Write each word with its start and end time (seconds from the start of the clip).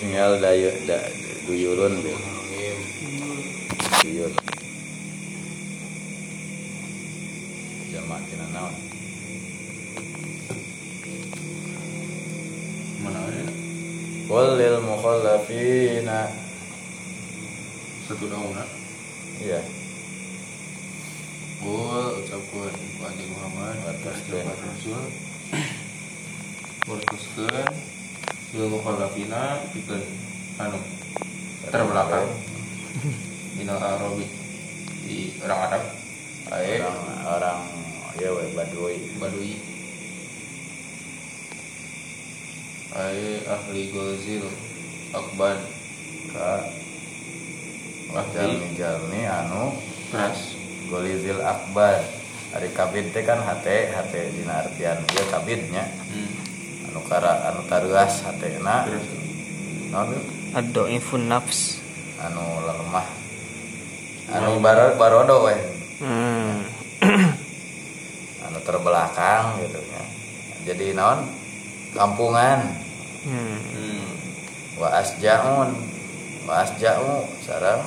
tinggal 0.00 0.42
dayu 0.42 0.70
da, 0.90 0.98
duyurun. 1.46 2.02
Bil 2.02 2.18
duyur. 4.02 4.32
Jamak 7.94 8.22
tina 8.26 8.46
naon. 8.50 8.74
Mana 13.06 13.22
ya 13.30 13.46
Qul 14.26 14.48
lil 14.58 14.76
mukhallafina. 14.82 16.20
Satu 18.06 18.26
daun 18.30 18.58
iya. 19.42 19.62
Gua 21.62 22.14
ucapkan 22.18 22.74
kepada 22.74 23.24
Muhammad. 23.30 23.74
Warkaskeun 23.86 24.46
Rasul. 24.46 25.02
Warkaskeun 26.86 27.95
Sil 28.46 28.70
mukhalafina 28.70 29.58
Pikeun 29.74 29.98
Anu 30.62 30.78
Terbelakang. 31.66 32.30
Minal 33.58 33.82
Arabi. 33.82 34.22
Di 35.02 35.34
orang 35.42 35.60
Arab. 35.66 35.82
Ae 36.54 36.78
orang 36.78 37.26
orang 37.26 37.60
ya 38.22 38.30
we 38.30 38.46
badui 38.54 38.96
Badui 39.18 39.58
Ae 42.94 43.42
ahli 43.50 43.82
gozil. 43.90 44.46
Akban 45.10 45.58
ka 46.30 46.70
Ahli. 48.14 48.78
Jalmi 48.78 49.26
anu. 49.26 49.74
Keras. 50.14 50.54
Golizil 50.86 51.42
akbar. 51.42 51.98
Hari 52.54 52.70
kabid 52.70 53.10
teh 53.10 53.26
kan 53.26 53.42
hate 53.42 53.90
hate 53.90 54.30
dina 54.30 54.62
artian 54.62 55.02
ieu 55.02 55.24
kabidnya. 55.34 55.82
Hmm. 56.14 56.35
Kara 57.06 57.48
anu 57.48 57.62
taruas 57.66 58.22
hatena 58.22 58.84
tuh? 58.86 59.02
Ad-dhaifun 60.52 61.26
nafs. 61.26 61.80
anu 62.16 62.42
lemah 62.64 63.06
anu 64.32 64.58
baro 64.58 64.96
barodo 64.96 65.46
we 65.46 65.56
Hmm. 65.96 66.60
anu 68.44 68.58
terbelakang 68.60 69.56
gitu 69.60 69.80
ya 69.80 70.02
jadi 70.66 70.92
naon 70.92 71.24
kampungan 71.92 72.60
Hmm. 73.24 73.58
hmm. 73.58 74.06
wa 74.76 74.88
asjaun 74.96 75.72
wa 76.44 76.62
asjau 76.62 77.26
sareng 77.42 77.80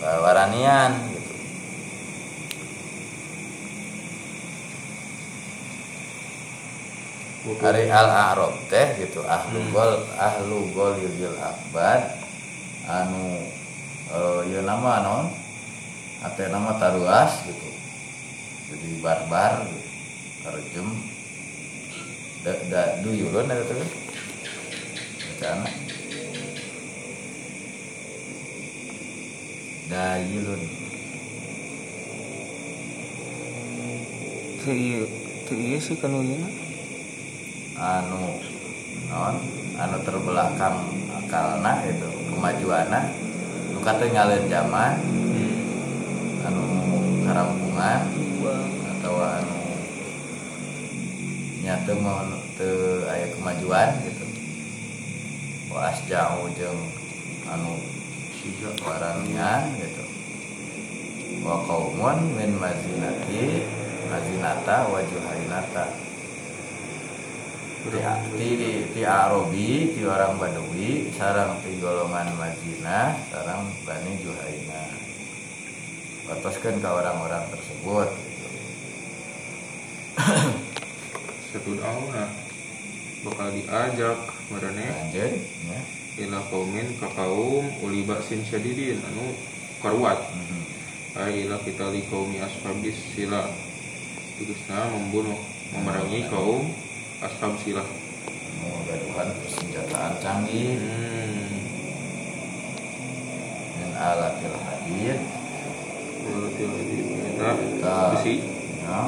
wa- 0.00 0.20
waranian 0.20 0.90
gitu 1.12 1.19
Ari 7.40 7.88
al 7.88 8.04
a'rab 8.04 8.52
teh 8.68 9.00
gitu 9.00 9.24
ahlu 9.24 9.64
Hmm. 9.64 9.72
gol 9.72 9.92
ahlu 10.20 10.68
gol 10.76 10.92
yuzil 11.00 11.32
akbar 11.40 12.20
anu 12.84 13.40
eh 14.12 14.40
ieu 14.52 14.60
nama 14.60 15.00
non? 15.00 15.24
Ate 16.20 16.52
nama 16.52 16.76
taruas 16.76 17.40
gitu. 17.48 17.68
Jadi 18.68 19.00
barbar 19.00 19.64
gitu 19.64 19.88
karejem 20.44 20.88
da, 22.44 22.52
da 22.68 22.82
duyulun 23.00 23.48
eta 23.48 23.64
teh? 23.72 23.90
Bacaan. 25.24 25.58
Dayulun 29.88 30.62
Teu 34.60 34.76
ieu, 34.76 35.08
teu 35.48 35.56
ieu 35.56 35.80
sih 35.80 35.96
kalau 35.96 36.20
na. 36.20 36.68
Anu 37.80 38.36
non 39.08 39.40
anu 39.80 39.96
terbelakang 40.04 40.84
akalna 41.16 41.80
itu 41.88 42.08
kemajuana 42.28 43.08
nu 43.72 43.80
katinggalan 43.80 44.44
zaman 44.52 45.00
anu 46.44 46.62
karampungan 47.24 48.04
atau 48.84 49.16
anu 49.24 49.58
nyata 51.64 51.92
mau 51.96 52.20
teu 52.60 53.08
aya 53.08 53.32
kemajuan 53.32 53.88
gitu. 54.04 54.26
Was 55.72 56.04
jauh 56.04 56.52
jeung 56.52 56.92
anu 57.48 57.80
Sija 58.40 58.72
waranian 58.84 59.72
gitu. 59.80 60.04
Wa 61.40 61.64
qaumun 61.64 62.36
min 62.36 62.56
mazinati 62.60 63.64
mazinata 64.12 64.88
wa 64.88 65.00
ti 67.80 68.48
di 68.60 68.72
ti 68.92 69.02
Arabi 69.08 69.96
ti 69.96 70.04
orang 70.04 70.36
Badui 70.36 71.08
sarang 71.16 71.56
ti 71.64 71.80
golongan 71.80 72.28
Madinah 72.36 73.16
sarang 73.32 73.72
Bani 73.88 74.20
Juhaina. 74.20 74.84
Batoskeun 76.28 76.76
ke 76.78 76.88
orang-orang 76.88 77.44
tersebut. 77.48 78.08
Gitu. 81.50 81.56
Satu 81.56 81.72
Bakal 83.20 83.48
diajak 83.52 84.18
Marane. 84.52 84.86
Lanjut 84.92 85.32
ya. 85.64 85.80
Ila 86.20 86.40
kaumin 86.52 87.00
ka 87.00 87.08
kaum 87.16 87.64
uli 87.80 88.04
baksin 88.04 88.44
syadidin 88.44 89.00
anu 89.00 89.32
karuat. 89.80 90.20
Ai 91.16 91.48
ila 91.48 91.56
kita 91.64 91.88
li 91.88 92.04
kaumi 92.12 92.44
ashabis 92.44 93.00
sila. 93.16 93.48
Tugasna 94.36 94.92
membunuh 94.92 95.36
memerangi 95.72 96.28
kaum 96.28 96.68
ashab 97.20 97.52
sila 97.60 97.84
anu 97.84 98.80
gaduhan 98.88 99.28
persenjataan 99.44 100.12
canggih 100.24 100.80
hmm. 100.80 101.52
dan 103.76 103.90
alatil 103.92 104.56
hadid 104.56 105.20
berarti 106.20 106.62
lagi 106.64 106.98
kita 107.00 107.92
besi. 108.16 108.34
ya, 108.80 109.00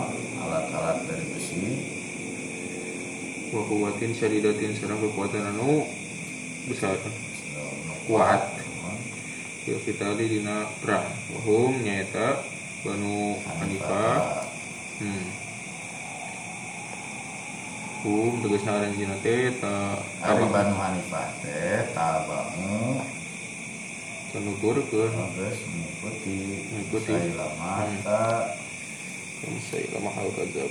alat-alat 0.44 0.98
dari 1.08 1.24
besi. 1.32 1.64
Wa 3.52 3.60
kuwatin 3.68 4.12
syadidatin 4.16 4.76
sareng 4.76 5.00
kekuatan 5.00 5.48
anu 5.56 5.84
besar. 6.68 6.96
Kuat. 8.08 8.42
Ya. 9.68 9.76
kita 9.78 10.18
li 10.18 10.26
dina 10.26 10.68
perang 10.84 11.06
wahum 11.32 11.80
nyaeta 11.80 12.44
banu 12.84 13.40
hanifah. 13.40 14.44
Hmm. 15.00 15.41
Hum 18.02 18.42
tegasna 18.42 18.82
aranjina 18.82 19.16
teh 19.22 19.54
ta 19.62 19.98
Ari 20.22 20.46
Banu 20.50 20.74
Hanifah 20.74 21.28
teh 21.42 21.86
tabamu. 21.94 23.02
Tanuturkeun 24.32 25.12
terus 25.36 25.58
mengikuti 25.68 26.38
Mengikuti. 26.72 27.12
Sailama 27.12 27.72
Hmm. 27.84 28.00
ta 28.02 28.22
Kamu 29.42 29.58
saya 29.58 29.90
lama 29.98 30.10
hal 30.14 30.30
kadzab. 30.38 30.70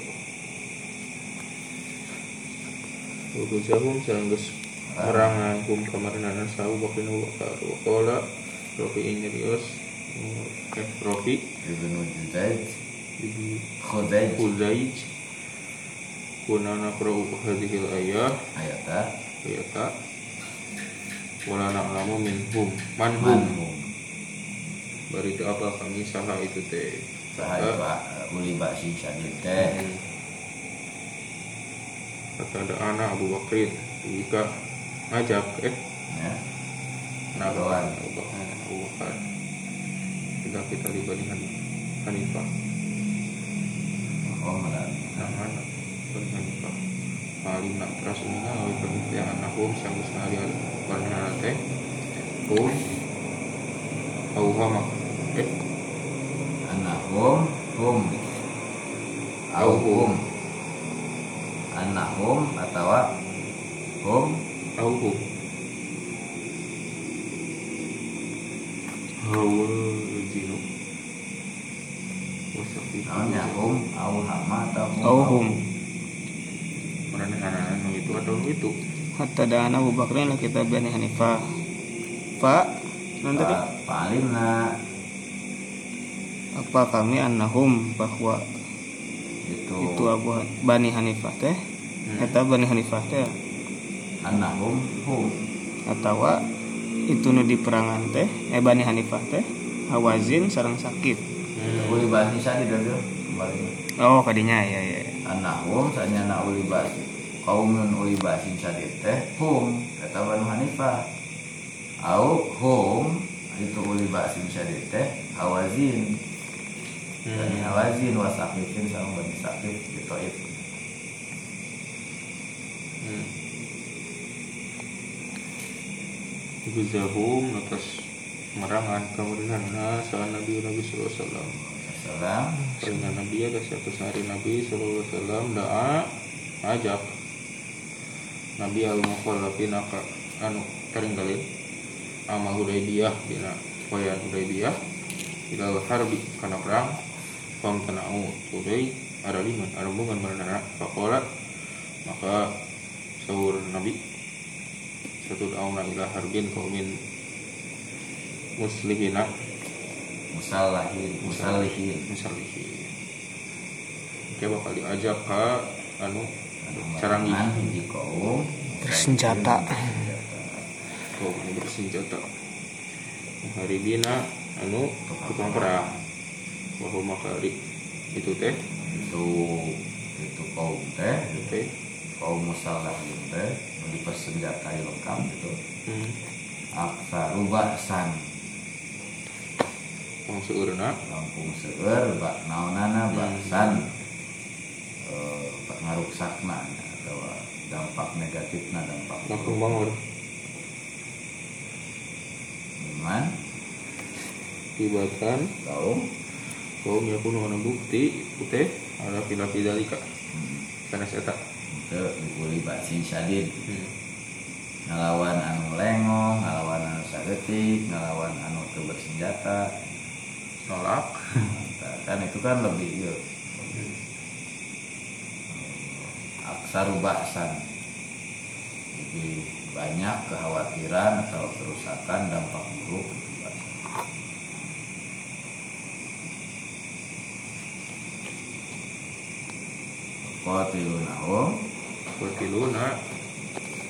Wabuzahum 3.36 4.00
sanggeus 4.04 4.56
merangan 4.96 5.60
kum 5.68 5.84
kamarana 5.88 6.48
sahu 6.52 6.80
bakin 6.84 7.08
wa 7.12 7.20
bakar 7.28 7.56
wa 7.64 7.76
qala 7.84 8.18
Rofi 8.80 9.02
Inyarius 9.12 9.66
eh 10.80 10.88
Rofi. 11.04 11.36
Ibnu 11.68 12.00
Judaid 12.16 12.64
Huzaij 14.40 14.96
Kuna 16.50 16.74
nakra'u 16.78 17.30
hadhil 17.46 17.86
ayah 18.02 18.34
ayata. 18.58 19.00
Ayata. 19.46 19.86
Wala 21.46 21.74
na'lamu 21.74 22.22
minhum. 22.22 22.70
Manhum. 22.98 23.42
Bari 25.12 25.36
teu 25.38 25.50
apa 25.50 25.76
kami? 25.82 26.02
Saha 26.06 26.38
itu 26.42 26.62
teh. 26.70 27.02
Sahaya 27.36 27.76
pak 27.78 28.00
uli 28.36 28.56
basi 28.56 28.94
syadid 28.96 29.34
teh. 29.44 29.70
Hmm. 29.80 29.96
Kata 32.42 32.58
ada 32.66 32.76
anak 32.90 33.08
Abu 33.20 33.30
Bakrin 33.38 33.70
Wika 34.08 34.42
ngajak 35.14 35.46
eh? 35.62 35.74
Ya. 36.18 36.34
Nah, 37.38 37.50
Kawan. 37.54 37.86
Abu 37.86 38.10
Bakar 38.18 38.46
Abu 38.66 38.76
Bakar. 38.88 39.14
Kita 40.42 40.60
kita 40.74 40.88
di 40.90 41.02
Bani 41.06 41.24
Han- 41.30 41.54
Hanifah. 42.08 42.48
Oh 44.42 44.58
malah 44.58 44.90
Nangan 45.22 45.52
Hanifah 46.12 46.76
Alim 47.56 47.80
nak 47.80 47.92
teras 48.04 48.20
umina 48.20 48.52
Awi 48.52 48.74
pemilihan 48.84 49.32
anahum 49.32 49.72
Sanggus 49.80 50.12
ngali 50.12 50.44
Bani 50.92 51.08
Hanate 51.08 51.52
Hum 52.52 52.72
Auhama 54.36 54.82
Eh 55.40 55.48
anahum 56.72 57.48
hum 57.80 58.00
au 59.52 59.72
hum 59.80 60.12
anahum 61.76 62.40
atau 62.60 62.92
hum 64.04 64.28
Auhum 64.80 65.18
Hawa 69.32 69.68
Zinu 70.32 70.58
Wasafi 72.56 73.00
namanya 73.08 73.44
hum 73.56 73.76
au 73.96 74.16
hama 74.24 74.60
atau 74.72 74.88
hum 74.92 75.56
Oh 75.56 75.71
anak-anak 78.22 78.54
itu. 78.54 78.70
Hatta 79.18 79.44
dana 79.46 79.78
Abu 79.78 79.92
Bakrin 79.94 80.30
la 80.32 80.38
kita 80.38 80.64
Bani 80.66 80.90
Hanifah 80.90 81.42
Pak 82.42 82.66
nanti 83.22 83.42
tadi? 83.44 83.54
Pa- 83.54 83.70
palimna 83.86 84.74
apa 86.52 86.82
kami 86.90 87.18
annahum 87.22 87.94
bahwa 87.96 88.42
itu. 89.46 89.76
itu 89.78 90.04
Abu 90.10 90.42
Bani 90.66 90.90
Hanifah 90.90 91.34
teh? 91.38 91.56
Eta 92.18 92.42
Bani 92.46 92.66
Hanifah 92.66 93.04
teh? 93.10 93.26
Annahum 94.26 94.82
hum. 95.06 95.30
Atawa 95.86 96.42
itu 97.10 97.34
nu 97.34 97.46
di 97.46 97.58
perangan 97.58 98.10
teh? 98.10 98.26
Eh 98.54 98.62
Bani 98.62 98.82
Hanifah 98.82 99.22
teh? 99.30 99.44
Hawazin 99.92 100.48
sarang 100.48 100.80
sakit. 100.80 101.18
Hmm. 101.62 101.94
uli 101.94 102.08
basi 102.10 102.42
sadi 102.42 102.66
dulu 102.66 102.96
kembali. 103.28 104.02
Oh 104.02 104.24
kadinya 104.26 104.66
ya 104.66 104.82
ya 104.82 105.02
annahum 105.30 105.94
sanyana 105.94 106.42
uli 106.42 106.66
basi 106.66 107.21
kaumun 107.42 107.92
uli 107.98 108.16
basi 108.22 108.54
sadi 108.62 108.86
teh 109.02 109.18
hum 109.42 109.82
kata 110.02 110.20
Banu 110.22 110.46
Hanifah. 110.46 111.06
Au 112.02 112.50
hum 112.58 113.22
itu 113.62 113.82
uli 113.82 114.06
basi 114.10 114.42
sadi 114.50 114.78
teh 114.90 115.08
hawazin. 115.38 116.18
Hmm. 117.22 117.54
hawazin 117.70 118.18
wasakifin 118.18 118.90
sama 118.90 119.22
bani 119.22 119.38
sakif 119.38 119.78
gitu 119.94 120.16
itu 120.18 120.50
Hmm. 123.02 123.26
Guzahum 126.70 127.58
atas 127.58 127.98
merangan 128.54 129.02
kemudian 129.18 129.58
saat 130.06 130.30
Nabi 130.30 130.62
Nabi 130.62 130.82
Sallallahu 130.86 131.10
Alaihi 131.10 131.18
Wasallam. 131.18 131.50
Salam. 132.02 132.46
Nabi 133.18 133.38
ada 133.50 133.58
satu 133.66 133.90
hari 133.98 134.22
Nabi 134.30 134.62
Sallallahu 134.66 135.02
Alaihi 135.02 135.10
Wasallam 135.10 135.46
doa 135.58 135.94
ajak 136.62 137.02
Nabi 138.62 138.86
al 138.86 139.02
mukhallafina 139.02 139.82
ka 139.90 139.98
anu 140.46 140.62
karing 140.94 141.18
kali 141.18 141.42
amal 142.30 142.62
Hudaybiyah 142.62 143.10
dina 143.26 143.58
poyan 143.90 144.22
Hudaybiyah 144.22 144.76
ila 145.58 145.82
harbi 145.90 146.22
kana 146.38 146.62
perang 146.62 146.94
pam 147.66 147.82
tanau 147.90 148.30
tudai 148.54 148.94
ada 149.26 149.42
lima 149.42 149.66
ada 149.74 149.90
bungan 149.90 150.22
mana 150.22 150.62
fakola 150.78 151.26
maka 152.06 152.54
sahur 153.26 153.58
Nabi 153.74 153.98
satu 155.26 155.50
dauna 155.58 155.82
ila 155.82 156.06
harbin 156.14 156.46
kaumin 156.54 157.02
muslihina 158.62 159.26
musallahin 160.38 161.18
musallihin. 161.26 161.98
Misalnya 162.10 162.46
Oke 164.32 164.46
bakal 164.50 164.74
diajak 164.74 165.18
ke 165.26 165.44
anu 166.02 166.26
Kaum 167.92 168.46
bersenjata. 168.82 169.66
Anu 171.22 171.52
bersenjata? 171.58 172.20
Hari 173.58 173.78
dina 173.84 174.26
anu 174.64 174.90
tukang 175.28 175.52
perang. 175.52 175.88
Bahwa 176.82 177.14
makari 177.14 177.62
itu 178.18 178.32
teh? 178.42 178.56
Itu 178.98 179.26
itu 180.22 180.44
kaum 180.56 180.82
teh. 180.98 181.16
Itu 181.36 181.42
teh. 181.52 181.66
Kaum 182.22 182.46
musallahin 182.50 183.22
teh 183.34 183.50
dipersenjatai 183.92 184.88
lengkap 184.88 185.20
gitu. 185.36 185.52
Hmm, 185.90 186.10
aksaru 186.72 187.50
ba'san 187.50 188.14
pang 190.30 190.40
seurna 190.46 190.94
lampung 191.10 191.52
seueur 191.60 192.16
bak 192.22 192.46
naonana 192.48 193.10
Hmm. 193.10 193.18
ba'san 193.18 193.70
eh 195.12 195.44
ngaruksakna 195.50 195.61
atau 195.82 197.18
dampak 197.72 198.10
negatifna 198.20 198.84
dampak 198.86 199.20
langsung 199.32 199.58
bangun. 199.58 199.90
Iman? 203.00 203.24
Tibatan 204.78 205.40
kaum? 205.66 206.00
Kaum 206.82 207.04
ya 207.06 207.18
kuno 207.22 207.46
anu 207.46 207.58
bukti 207.62 208.26
itu 208.26 208.44
teh 208.50 208.68
ada 209.02 209.22
pila 209.26 209.46
dalika 209.50 209.98
hmm, 209.98 210.58
karena 210.94 211.06
eta. 211.10 211.36
Itu 211.92 212.02
dibuli 212.20 212.60
ba'sin 212.64 213.02
syadid. 213.04 213.48
Hmm. 213.48 214.02
ngalawan 214.90 215.38
anu 215.38 215.78
lengong 215.78 216.42
ngalawan 216.42 216.84
anu 216.84 217.04
sagetik 217.06 217.86
ngalawan 217.88 218.34
anu 218.50 218.66
teu 218.74 218.84
bersenjata 218.90 219.70
nolak. 220.68 221.06
Nah, 221.80 221.96
kan 222.06 222.20
itu 222.26 222.40
kan 222.42 222.66
lebih 222.66 223.08
ya, 223.08 223.14
aksaru 226.72 227.04
ba'san. 227.04 227.52
Lebih 228.96 229.44
banyak 229.76 230.18
kekhawatiran 230.32 231.28
atau 231.28 231.52
kerusakan 231.60 232.32
dampak 232.32 232.64
buruk. 232.88 233.12
Qatilunahum 240.48 241.60
Watiluna 242.24 242.88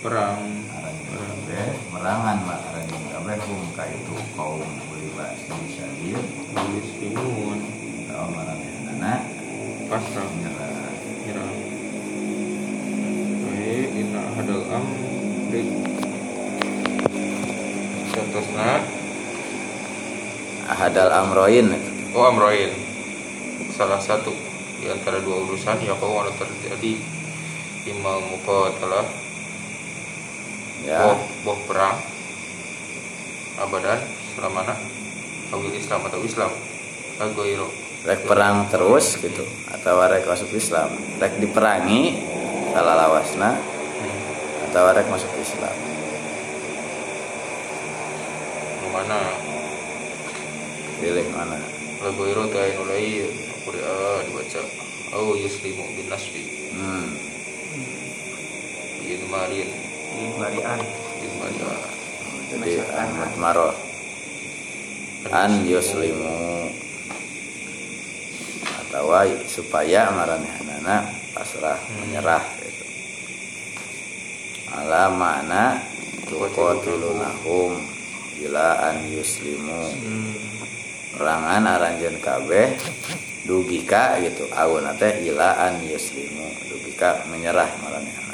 perang. 0.02 0.42
Aranjeun 0.74 1.22
kabeh 1.22 1.78
merangan 1.94 2.38
mak 2.50 2.66
aranjeun 2.66 3.06
kabeh 3.14 3.38
hum 3.46 3.62
ka 3.78 3.86
itu 3.94 4.18
kaum 4.34 4.66
uli 4.90 5.14
ba'sin 5.14 5.62
syadid 5.70 6.18
Muslimun 6.58 7.62
kaum 8.10 8.34
aranjeunana 8.34 9.14
pasrah 9.86 10.26
menyerah 10.34 10.98
nyerah 11.30 11.62
Baik, 13.62 13.94
inna 13.94 14.26
hadal 14.36 14.64
amri 15.52 15.68
Contohnya? 18.12 18.72
Ahadal 20.72 21.12
amroin. 21.12 21.76
Oh 22.16 22.24
amroin. 22.24 22.72
Salah 23.76 24.00
satu 24.00 24.32
Di 24.80 24.88
antara 24.88 25.20
dua 25.20 25.44
urusan 25.44 25.84
Ya 25.84 25.96
kau 26.00 26.24
ada 26.24 26.32
terjadi. 26.40 26.96
Imam 27.84 28.32
muqatalah 28.32 29.04
ya. 30.88 31.04
Boh, 31.04 31.20
boh 31.44 31.60
perang. 31.68 32.00
Abadan 33.60 34.00
Selamana. 34.32 34.76
Awil 35.52 35.76
Islam 35.76 36.08
atau 36.08 36.24
Islam. 36.24 36.52
Agoiro. 37.20 37.68
Rek 38.08 38.24
perang 38.24 38.72
terus 38.72 39.20
gitu. 39.20 39.44
Atau 39.68 40.00
rek 40.00 40.24
masuk 40.24 40.56
Islam. 40.56 40.96
Rek 41.20 41.44
diperangi 41.44 42.24
salah 42.72 42.96
lawasna 42.96 43.71
rek 44.72 45.08
masuk 45.12 45.28
Islam. 45.36 45.76
Mana? 48.92 49.20
Pilih 51.00 51.28
mana? 51.36 51.60
Agoiro 52.04 52.48
Ta'inulai 52.48 53.28
Qur'a 53.68 54.24
dibaca. 54.24 54.62
Au 55.12 55.36
yuslimu 55.36 55.84
bin 55.96 56.08
nasbi. 56.08 56.44
Hmm. 56.72 57.12
Bin 59.04 59.22
marin 59.28 59.68
di 60.16 60.24
Barian 60.40 60.80
Bin 61.20 61.32
marin 61.40 61.68
jadi 62.52 62.84
an 62.96 63.12
maro 63.40 63.76
an 65.32 65.52
yuslimu. 65.68 66.68
Atau 68.88 69.12
supaya 69.48 70.12
maranehana 70.12 71.12
pasrah 71.32 71.80
menyerah 72.04 72.61
ala 74.82 75.14
mana 75.14 75.78
tuqatilunahum 76.26 77.78
ila 78.42 78.68
an 78.90 79.06
yuslimu. 79.14 79.94
Perangan 81.14 81.64
aranjen 81.70 82.18
kabeh 82.18 82.74
dugika 83.46 84.18
gitu. 84.26 84.50
Auna 84.50 84.98
teh 84.98 85.22
ila 85.30 85.70
an 85.70 85.86
yuslimu. 85.86 86.50
Dugika 86.66 87.22
menyerah 87.30 87.70
maranehana 87.86 88.32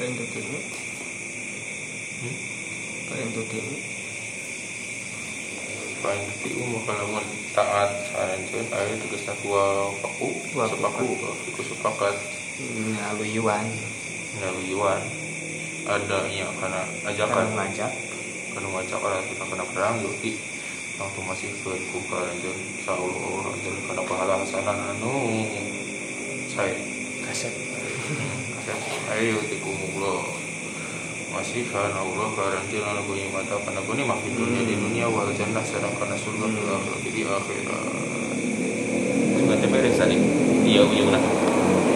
Keren 0.00 0.16
tuh 0.16 0.26
tuh. 0.32 0.64
paling 3.10 3.30
tuti 3.36 3.60
paling 6.00 6.24
ti 6.40 6.50
umur 6.56 6.80
kalau 6.88 7.04
mau 7.12 7.20
taat 7.52 7.90
saranjeun 8.08 8.64
aya 8.72 8.96
tegasna 8.96 9.34
dua 9.44 9.92
paku 10.00 10.30
Dua 10.54 10.64
sepakat 10.70 11.04
paku. 11.04 11.20
dua 11.20 11.32
paku 11.36 11.62
sepakat 11.68 12.14
ngaluyuan 12.96 13.66
ngawiwan 14.40 15.02
adanya 15.84 16.48
karena 16.54 16.80
kan 16.86 17.08
ajakan 17.12 17.46
ngajak 17.60 17.92
karena 18.56 18.68
ngajak 18.72 19.00
orang 19.04 19.24
kita 19.28 19.44
kena 19.44 19.64
perang 19.68 19.94
yuti 20.00 20.32
kuka 21.48 22.18
lanjut 22.20 22.56
saul 22.84 23.08
lanjut 23.40 23.74
karena 23.88 24.02
pahala 24.04 24.34
hasanah 24.44 24.76
anu 24.92 25.48
saya 26.52 26.76
kaset. 27.24 27.54
Ayo 29.16 29.40
yuti 29.40 29.56
kumuglo 29.64 30.36
masih 31.32 31.64
kan 31.72 31.96
Allah 31.96 32.28
karantin 32.36 32.84
anu 32.84 33.08
gue 33.08 33.24
mata 33.32 33.56
karena 33.64 33.80
gue 33.80 34.04
mah 34.04 34.18
di 34.20 34.30
dunia 34.36 34.62
di 34.68 34.74
dunia 34.76 35.06
wal 35.08 35.32
jannah 35.32 35.64
sedang 35.64 35.96
karena 35.96 36.18
surga 36.20 36.46
di 36.52 36.60
akhirat 36.60 37.00
di 37.08 37.22
akhirat. 37.24 37.84
Sebenarnya 39.40 39.66
beres 39.72 39.96
tadi. 39.96 40.16
Iya 40.68 40.84
ujungnya 40.84 41.20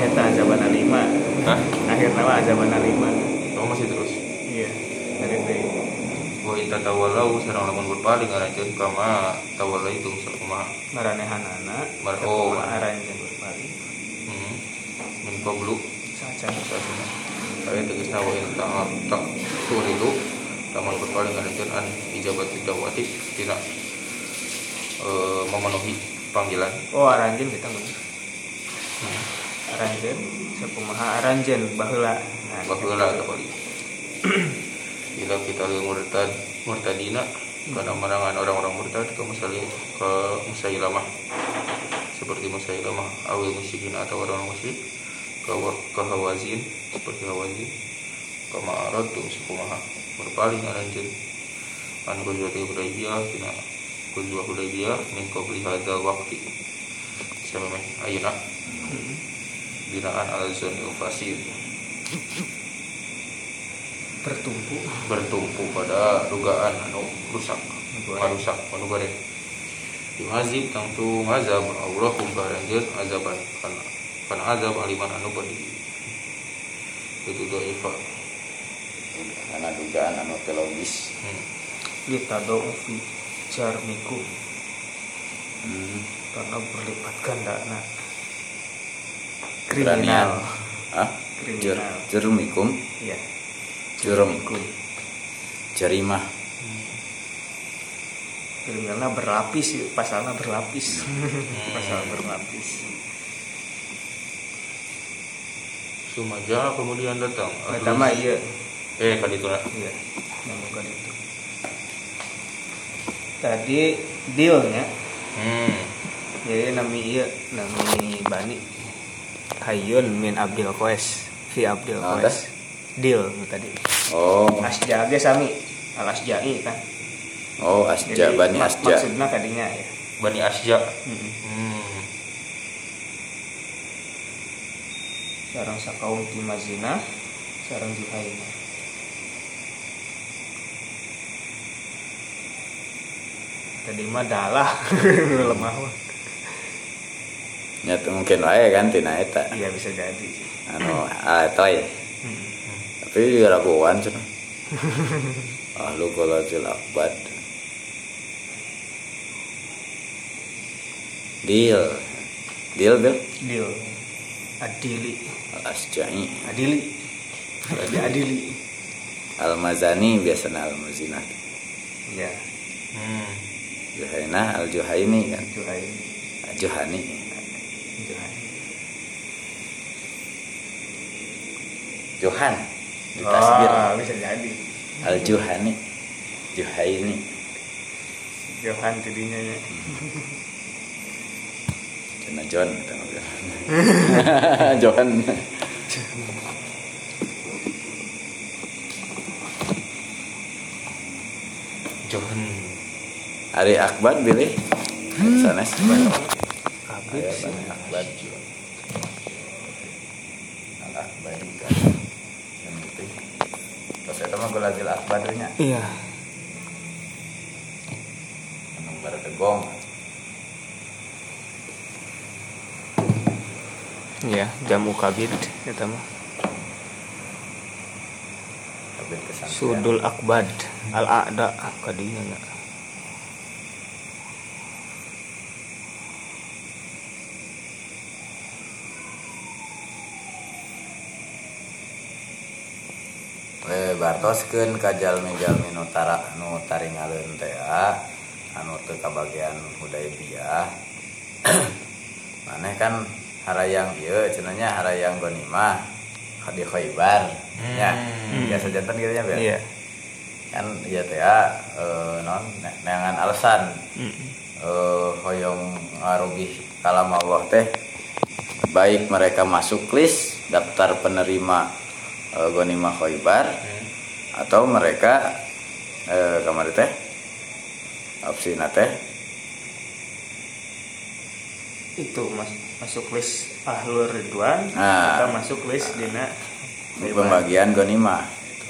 eta 0.04 0.30
azabana 0.30 0.68
lima 0.68 1.02
Hah? 1.44 1.58
akhir 1.88 2.12
nama 2.16 2.40
azabana 2.40 2.78
lima 2.80 3.08
kamu 3.52 3.66
masih 3.70 3.86
terus? 3.92 4.12
Iya. 4.48 4.68
Dari 5.20 5.36
teh 5.46 5.83
Wa 6.44 6.60
inta 6.60 6.76
tawalau 6.76 7.40
sareng 7.40 7.72
lamun 7.72 7.88
berpaling 7.88 8.28
aranjeun 8.28 8.76
kama 8.76 9.32
tawalla 9.56 9.88
itu 9.88 10.12
sakumaha 10.20 10.68
maranehanana 10.92 11.88
Mar- 12.04 12.20
oh. 12.20 12.52
aranjeun 12.52 13.16
berpaling 13.16 13.72
hmm. 14.28 14.54
min 15.24 15.40
qablu 15.40 15.80
sacan 16.12 16.52
sasuna 16.52 17.06
aya 17.72 17.80
tegasna 17.88 18.20
wa 18.20 18.32
in 18.36 18.44
ta 18.60 18.84
ta 19.08 19.18
turidu 19.72 20.20
lamun 20.76 21.00
berpaling 21.00 21.32
aranjeun 21.32 21.70
an 21.72 21.88
ijabat 22.12 22.52
dawati 22.68 23.08
tina 23.40 23.56
eh, 25.00 25.42
memenuhi 25.48 25.96
panggilan. 26.28 26.72
Oh 26.92 27.08
aranjeun 27.08 27.48
kita 27.56 27.72
bener 27.72 27.96
hmm. 29.00 29.22
aranjeun 29.80 30.18
sakumaha 30.60 31.24
aranjeun 31.24 31.72
baheula. 31.72 32.20
Nah 32.52 32.60
baheula 32.68 33.16
bila 35.14 35.38
kita 35.46 35.64
lihat 35.70 35.84
murtad 35.86 36.30
murtadina 36.66 37.22
karena 37.70 37.94
merangan 37.96 38.34
orang-orang 38.34 38.74
murtad 38.74 39.06
ke 39.14 39.22
musali 39.22 39.62
ke 39.94 40.10
musailamah. 40.50 41.06
Seperti 42.18 42.50
musailamah 42.50 43.30
awil 43.30 43.54
musyrikin 43.54 43.94
atau 43.94 44.26
orang 44.26 44.42
musyrik. 44.44 44.74
Ke 45.44 45.52
ke 45.94 46.02
hawazin 46.02 46.60
seperti 46.90 47.22
hawazin. 47.30 47.70
Kama 48.50 48.72
aradtum 48.90 49.26
sukumaha 49.30 49.78
berpaling 50.18 50.62
aranjeun 50.62 51.08
an 52.06 52.22
guzwati 52.22 52.62
hudaybiyah 52.62 53.18
tina 53.34 53.50
guzwa 54.14 54.46
hudaybiyah 54.46 54.98
min 55.14 55.26
qabli 55.30 55.62
hadzal 55.62 56.02
waqti. 56.02 56.38
Sama 57.48 57.70
meh 57.70 57.84
ayeuna 58.06 58.34
binaan 59.94 60.26
al 60.26 60.50
zanil 60.54 60.90
fasir 60.98 61.38
bertumpu. 64.24 64.76
Bertumpu 65.06 65.62
pada 65.76 66.24
dugaan 66.32 66.74
anu 66.90 67.04
rusak. 67.30 67.60
Rusak 68.08 68.58
anu 68.72 68.88
goreng 68.88 69.12
dimazib 70.14 70.70
tentu 70.70 71.26
ngazab 71.28 71.62
Allah 71.62 72.10
kubaranjeun 72.16 72.84
azaban. 72.98 73.38
Kana 73.60 73.82
kana 74.32 74.42
azab 74.56 74.74
aliman 74.80 75.10
anu 75.20 75.28
badi 75.36 75.54
itu 77.28 77.44
doifa. 77.52 77.92
Karena 79.52 79.68
dugaan 79.76 80.14
anu 80.24 80.34
teologis. 80.42 81.12
Hmm. 81.22 81.54
litadau 82.04 82.60
fi 82.84 83.00
jarmikum 83.48 84.20
hmm. 85.64 86.00
karena 86.36 86.56
berlipat 86.60 87.14
gandana 87.24 87.78
Beranian. 89.72 90.04
kriminal. 90.04 90.30
ah? 90.92 91.08
Jer, 91.64 91.76
Kriminal. 91.80 91.96
jermikum 92.12 92.68
ya 93.00 93.16
jerem 94.04 94.36
Kum. 94.44 94.60
jerimah. 95.72 96.20
Kriminalnya 98.64 99.08
berlapis 99.16 99.80
ya, 99.80 99.84
pasalnya 99.96 100.36
berlapis 100.36 101.08
pasal 101.72 102.00
berlapis. 102.12 102.68
Sumaja 106.12 106.76
kemudian 106.76 107.16
datang. 107.16 107.48
Pertama 107.64 108.12
iya. 108.12 108.36
Eh 109.00 109.18
kadituna 109.24 109.56
iya 109.72 109.92
yang 110.44 110.58
bukan 110.68 110.84
itu. 110.84 111.10
Tadi 113.40 113.80
dealnya. 114.36 114.84
Hmm. 115.34 115.76
jadi 116.44 116.76
nami 116.76 117.00
iya 117.08 117.26
nami 117.56 118.20
bani. 118.28 118.56
Hayun 119.64 120.12
min 120.20 120.36
Abdul 120.36 120.76
Qais. 120.76 121.24
Fi 121.56 121.64
Abdul 121.64 122.04
Qais. 122.04 122.52
Deal 122.94 123.26
tadi 123.50 123.93
oh. 124.12 124.60
Asja 124.60 125.08
ge 125.08 125.16
sami. 125.16 125.48
Al 125.94 126.10
Asja'i 126.10 126.58
kan. 126.60 126.74
Oh 127.62 127.86
asja 127.86 128.34
bani 128.34 128.58
mak- 128.58 128.66
asja. 128.66 128.98
maksudnya 128.98 129.26
kadinya 129.30 129.66
ya. 129.70 129.86
Bani 130.18 130.42
Asja. 130.42 130.82
Hmm. 131.06 131.30
sarang 135.54 135.78
sakaum 135.78 136.18
ti 136.34 136.42
Mazina 136.42 136.98
sarang 137.70 137.94
Juhaina. 137.94 138.48
Tadi 143.86 144.02
mah 144.08 144.24
dalah. 144.26 144.70
Lemah 145.54 145.74
mah. 145.78 145.94
Nyata 147.84 148.08
mungkin 148.10 148.40
wae 148.42 148.72
kan 148.74 148.88
tina 148.90 149.20
eta. 149.20 149.46
Iya 149.54 149.68
bisa 149.70 149.92
jadi. 149.94 150.28
Anu 150.74 151.04
atoy 151.22 151.84
tapi 153.14 153.30
juga 153.30 153.54
raguan 153.54 154.02
cenah 154.02 154.26
ahlu 155.86 156.10
qolatil 156.18 156.66
akbad 156.66 157.14
deal. 161.46 161.94
Deal 162.74 162.98
bil? 162.98 163.14
Deal. 163.46 163.70
Adili. 164.58 165.14
Al 165.54 165.70
asja'i 165.70 166.26
adili 166.50 166.90
Lagi 167.70 167.98
adili. 168.02 168.38
Al 169.38 169.54
mazani 169.62 170.18
biasanya 170.18 170.66
al 170.66 170.74
ya 172.18 172.30
Hmm. 172.94 173.26
juhaina 173.98 174.54
al 174.54 174.70
juhaini 174.70 175.34
kan? 175.34 175.42
Juhaini. 175.50 175.98
Juhani 176.54 177.00
Juhaini. 178.06 178.42
Johan 182.22 182.73
ditasbir 183.18 183.70
oh, 183.70 183.90
bisa 183.98 184.14
jadi. 184.18 184.50
Al 185.04 185.16
juhani 185.22 185.72
juhaini. 186.54 187.16
Johan 188.64 188.94
tadinya 189.04 189.38
ya. 189.38 189.56
Cina 192.24 192.42
John 192.48 192.68
kita 192.72 192.92
ngobrol. 192.96 193.24
Johan. 194.82 195.08
Johan. 202.08 202.40
Ari 203.54 203.74
Akbar 203.76 204.14
pilih. 204.24 204.50
Sanes 205.14 205.70
Aya 207.14 207.30
sih. 207.30 207.46
Bani 207.46 207.62
Akbar 207.70 208.02
Al 210.82 210.94
Akbari 210.98 211.50
kan 211.62 211.74
yang 212.66 212.74
penting 212.74 213.10
terus 214.02 214.18
itu 214.18 214.33
mah 214.44 214.58
lagi 214.60 214.80
Al 214.80 214.92
Akbar 214.94 215.20
nya 215.30 215.48
Iya. 215.56 215.82
anu 218.76 218.92
bertegong 219.00 219.62
Iya, 224.24 224.48
jamu 224.64 224.92
kabid 224.94 225.28
eta 225.64 225.84
mah. 225.84 226.00
kabin 228.96 229.20
kesangsian 229.22 229.52
Sudul 229.52 230.00
Akbad 230.00 230.48
Al 230.90 231.04
A'da 231.04 231.52
kadinya 231.80 232.24
na. 232.24 232.53
We 243.64 243.96
bartoskeun 243.96 244.76
ka 244.76 244.92
jalmi-jalmi 244.92 245.72
nu 245.72 245.84
tara 245.88 246.20
nu 246.36 246.60
taringaleun 246.68 247.32
teh 247.40 247.54
ah, 247.64 247.96
anu 248.60 248.76
teu 248.84 248.96
kabagian 249.00 249.56
Hudaybiyah 249.80 250.68
maneh 252.46 252.74
kan 252.76 253.08
harayang 253.48 253.96
ieu 254.00 254.28
cenanya 254.32 254.80
harayang 254.80 255.16
gonimah 255.20 255.80
di 256.52 256.60
Khaybar 256.60 257.32
ya 257.80 257.92
Hmm. 258.34 258.50
biasa 258.50 258.66
jantan 258.68 258.98
gitu 258.98 259.14
ya 259.14 259.22
Bel? 259.22 259.38
Iya. 259.38 259.58
kan 260.50 260.66
ya 260.84 261.02
teh 261.06 261.20
eh, 261.22 262.16
non 262.26 262.42
neangan 262.84 263.16
alasan 263.20 263.62
Mm-mm. 263.96 264.28
eh 264.60 265.10
hoyong 265.24 265.62
ngarugih 266.02 266.52
kalam 266.84 267.14
Allah 267.14 267.42
teh 267.48 267.64
baik 268.74 269.08
mereka 269.08 269.46
masuk 269.46 269.88
list 269.96 270.36
daftar 270.50 270.98
penerima 271.00 271.70
eh, 272.34 272.48
Ghanimah 272.50 272.94
Khaybar 272.98 273.46
atau 274.34 274.66
mereka 274.66 275.34
eh, 276.10 276.42
kamari 276.42 276.74
teh 276.74 276.90
opsi 278.26 278.56
teh 278.56 278.90
itu 281.94 282.22
mas 282.34 282.50
masuk 282.82 283.06
list 283.14 283.54
ahlul 283.62 284.10
ridwan 284.10 284.66
Nah. 284.74 285.22
kita 285.22 285.26
masuk 285.30 285.60
list 285.70 285.94
dina 285.94 286.26
pembagian 286.98 287.70
Ghanimah 287.70 288.26
gitu. 288.26 288.68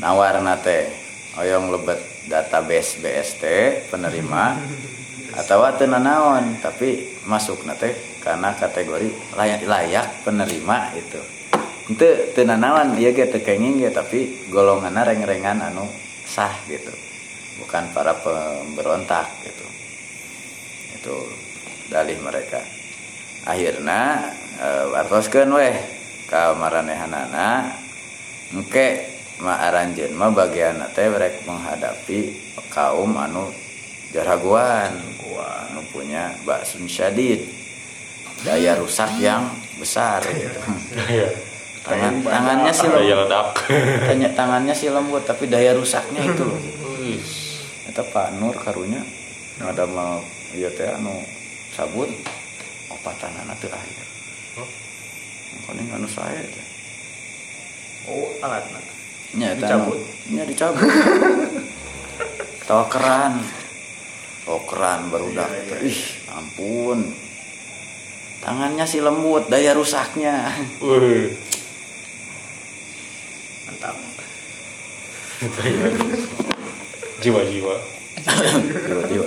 nawar 0.00 0.40
nate 0.40 0.88
hoyong 1.36 1.68
lebet 1.68 2.00
database 2.24 2.96
BST 3.04 3.44
penerima 3.92 4.56
atau 5.40 5.68
teu 5.76 5.84
nanaon 5.84 6.56
tapi 6.64 7.20
masuk 7.28 7.68
nate 7.68 7.92
karena 8.24 8.56
kategori 8.56 9.36
layak 9.36 9.62
layak 9.68 10.08
penerima 10.24 10.96
itu 10.96 11.20
itu 11.88 12.08
teu 12.36 12.44
nanaon 12.44 13.00
ieu 13.00 13.16
ge 13.16 13.32
teu 13.32 13.40
kenging 13.40 13.80
ge 13.80 13.88
tapi 13.88 14.48
golonganna 14.52 15.08
reng-rengan 15.08 15.72
anu 15.72 15.88
sah 16.28 16.52
gitu. 16.68 16.92
Bukan 17.64 17.96
para 17.96 18.12
pemberontak 18.20 19.24
gitu. 19.40 19.66
Itu 21.00 21.16
dalih 21.88 22.20
mereka. 22.20 22.60
Akhirnya 23.48 24.20
eh, 24.60 24.84
wartoskeun 24.92 25.48
weh 25.56 25.76
ka 26.28 26.52
maranehanana 26.52 27.72
engke 28.52 29.08
ma 29.40 30.28
bagian 30.28 30.84
teh 30.92 31.08
rek 31.08 31.48
menghadapi 31.48 32.36
kaum 32.68 33.16
anu 33.16 33.48
jaraguan 34.12 34.92
anu 35.72 35.80
punya 35.88 36.36
baksun 36.44 36.84
syadid. 36.84 37.48
Daya 38.44 38.76
rusak 38.76 39.18
yang 39.18 39.48
besar 39.80 40.20
gitu. 40.28 40.60
Iya. 41.88 41.96
Tangan, 41.96 42.14
tangannya 42.20 42.72
sih 42.72 42.88
lembut 42.92 43.16
ledak. 43.24 43.48
Tanya, 44.08 44.28
tangannya 44.36 44.74
sih 44.76 44.88
lembut 44.92 45.22
tapi 45.24 45.44
daya 45.48 45.72
rusaknya 45.72 46.20
itu 46.20 46.42
loh. 46.44 46.60
Eta 47.88 48.04
Pak 48.04 48.36
Nur 48.36 48.52
karunya 48.52 49.00
ada 49.64 49.88
mau 49.88 50.20
iya 50.52 50.68
teh 50.68 50.86
anu 50.86 51.24
sabun 51.72 52.12
opatanana 52.92 53.56
teu 53.56 53.72
aya. 53.72 54.04
Oh. 54.60 54.68
Kuning 55.64 55.88
anu 55.90 56.06
saya 56.06 56.44
teh. 56.44 56.66
oh 58.08 58.28
alatna 58.44 58.80
Nya 59.36 59.52
eta 59.56 59.66
Dicabut? 59.68 60.00
Nya 60.32 60.42
dicabut. 60.48 60.88
Tawa 62.68 62.84
keran. 62.88 63.32
Oh 64.48 64.60
keran 64.64 65.12
baru 65.12 65.28
dah. 65.36 65.48
Ih, 65.84 66.00
ampun. 66.32 67.12
Tangannya 68.40 68.88
sih 68.88 69.04
lembut, 69.04 69.52
daya 69.52 69.76
rusaknya. 69.76 70.48
Mantap 73.68 73.96
Jiwa-jiwa 77.22 77.98
Tiba-tiba. 78.88 79.26